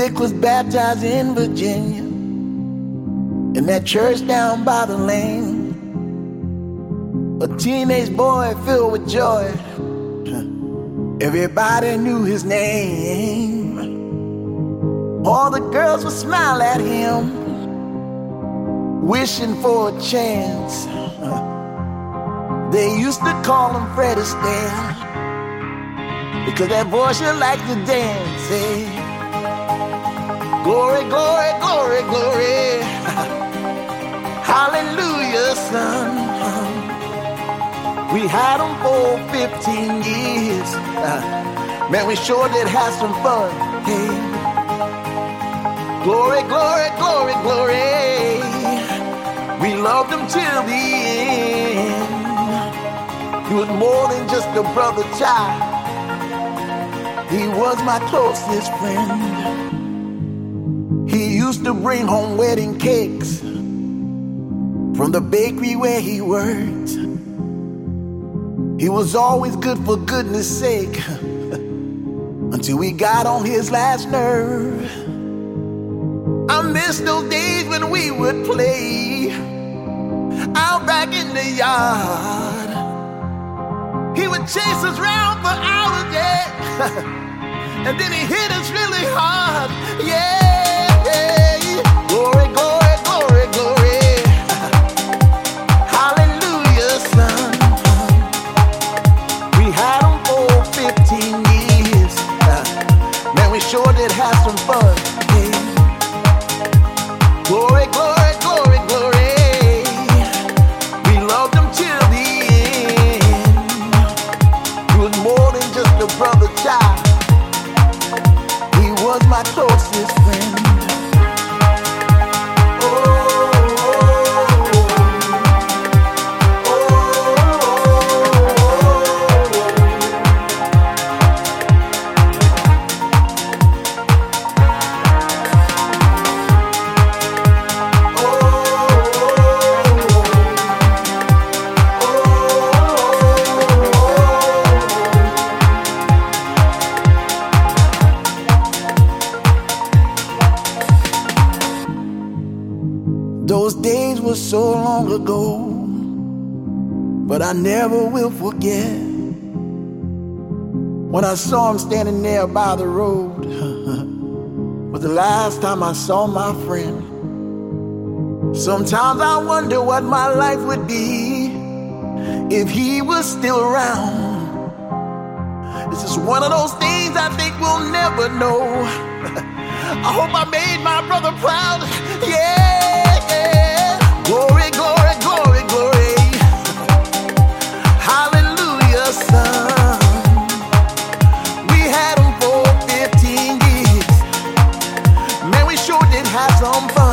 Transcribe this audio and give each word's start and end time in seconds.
Vic 0.00 0.18
was 0.18 0.32
baptized 0.32 1.04
in 1.04 1.34
Virginia 1.34 2.00
in 3.58 3.66
that 3.66 3.84
church 3.84 4.26
down 4.26 4.64
by 4.64 4.86
the 4.86 4.96
lane. 4.96 5.74
A 7.42 7.48
teenage 7.58 8.10
boy 8.16 8.54
filled 8.64 8.92
with 8.92 9.06
joy. 9.06 9.44
Everybody 11.20 11.98
knew 11.98 12.24
his 12.24 12.44
name. 12.46 13.76
All 15.26 15.50
the 15.50 15.60
girls 15.70 16.02
would 16.02 16.14
smile 16.14 16.62
at 16.62 16.80
him, 16.80 17.22
wishing 19.06 19.54
for 19.60 19.90
a 19.90 20.00
chance. 20.00 20.86
They 22.72 22.88
used 22.96 23.20
to 23.20 23.32
call 23.42 23.76
him 23.76 23.86
Fred 23.96 24.16
Astaire 24.16 24.94
because 26.46 26.68
that 26.68 26.88
boy 26.88 27.12
sure 27.12 27.34
liked 27.34 27.66
to 27.66 27.74
dance. 27.84 28.50
Eh? 28.50 28.99
Glory, 30.64 31.04
glory, 31.08 31.52
glory, 31.60 32.02
glory. 32.02 32.82
Hallelujah, 34.52 35.56
son. 35.56 36.10
We 38.12 38.26
had 38.28 38.60
him 38.60 38.74
for 38.82 39.18
15 39.32 40.02
years. 40.02 40.68
Uh, 40.74 41.88
man, 41.90 42.06
we 42.06 42.16
sure 42.16 42.48
did 42.50 42.68
have 42.68 42.92
some 42.94 43.14
fun. 43.22 43.50
Hey. 43.86 44.50
Glory, 46.04 46.42
glory, 46.42 46.90
glory, 46.98 47.34
glory. 47.42 48.42
We 49.62 49.74
loved 49.80 50.12
him 50.12 50.26
till 50.28 50.62
the 50.64 50.84
end. 51.84 52.28
He 53.48 53.54
was 53.54 53.68
more 53.68 54.08
than 54.08 54.28
just 54.28 54.48
a 54.56 54.62
brother 54.74 55.04
child. 55.18 55.84
He 57.30 57.48
was 57.48 57.82
my 57.84 57.98
closest 58.10 58.72
friend. 58.78 59.79
He 61.50 61.56
used 61.56 61.64
to 61.64 61.74
bring 61.74 62.06
home 62.06 62.36
wedding 62.36 62.78
cakes 62.78 63.40
from 63.40 65.10
the 65.10 65.20
bakery 65.20 65.74
where 65.74 66.00
he 66.00 66.20
worked. 66.20 66.90
He 68.80 68.88
was 68.88 69.16
always 69.16 69.56
good 69.56 69.84
for 69.84 69.96
goodness 69.96 70.46
sake 70.46 70.96
until 71.08 72.78
we 72.78 72.92
got 72.92 73.26
on 73.26 73.44
his 73.44 73.68
last 73.68 74.08
nerve. 74.10 74.80
I 76.48 76.62
miss 76.62 77.00
those 77.00 77.28
days 77.28 77.64
when 77.64 77.90
we 77.90 78.12
would 78.12 78.44
play 78.46 79.32
out 80.54 80.86
back 80.86 81.12
in 81.12 81.34
the 81.34 81.50
yard. 81.50 82.70
He 84.16 84.28
would 84.28 84.42
chase 84.42 84.84
us 84.84 85.00
round 85.00 85.40
for 85.40 85.48
hours, 85.48 86.14
yeah. 86.14 86.46
and 87.88 87.98
then 87.98 88.12
he 88.12 88.20
hit 88.20 88.52
us 88.52 88.70
really 88.70 89.04
hard, 89.10 89.72
yeah. 90.06 90.59
Sure 103.84 103.92
did 103.94 104.10
some 104.44 104.56
fun. 104.68 104.94
Glory, 107.44 107.86
glory, 107.96 108.32
glory, 108.44 108.78
glory. 108.90 109.32
We 111.06 111.14
loved 111.32 111.54
him 111.54 111.66
till 111.78 112.02
the 112.14 112.26
end. 113.00 113.22
He 114.90 114.98
was 114.98 115.14
more 115.28 115.48
than 115.52 115.66
just 115.76 115.94
a 116.06 116.08
brother 116.18 116.48
child. 116.62 117.00
He 118.80 118.90
was 119.04 119.20
my 119.28 119.42
closest 119.54 119.79
days 154.20 154.28
were 154.28 154.36
so 154.36 154.72
long 154.72 155.12
ago, 155.12 155.58
but 157.26 157.42
I 157.42 157.52
never 157.52 158.06
will 158.06 158.30
forget 158.30 158.98
when 161.12 161.24
I 161.24 161.34
saw 161.34 161.72
him 161.72 161.78
standing 161.78 162.22
there 162.22 162.46
by 162.46 162.76
the 162.76 162.86
road. 162.86 163.44
was 164.92 165.02
the 165.02 165.08
last 165.08 165.62
time 165.62 165.82
I 165.82 165.92
saw 165.92 166.26
my 166.26 166.52
friend. 166.66 167.06
Sometimes 168.56 169.20
I 169.20 169.42
wonder 169.42 169.80
what 169.82 170.02
my 170.02 170.28
life 170.28 170.60
would 170.60 170.86
be 170.86 171.50
if 172.50 172.68
he 172.68 173.00
was 173.02 173.30
still 173.30 173.60
around. 173.60 174.18
This 175.90 176.04
is 176.04 176.18
one 176.18 176.42
of 176.42 176.50
those 176.50 176.72
things 176.74 177.16
I 177.16 177.30
think 177.38 177.58
we'll 177.60 177.90
never 177.90 178.28
know. 178.28 178.60
I 179.90 180.12
hope 180.12 180.32
I 180.34 180.44
made 180.50 180.82
my 180.82 181.06
brother 181.06 181.32
proud. 181.38 181.80
Yeah, 182.28 182.39
have 196.30 196.50
some 196.60 196.88
fun. 196.90 197.09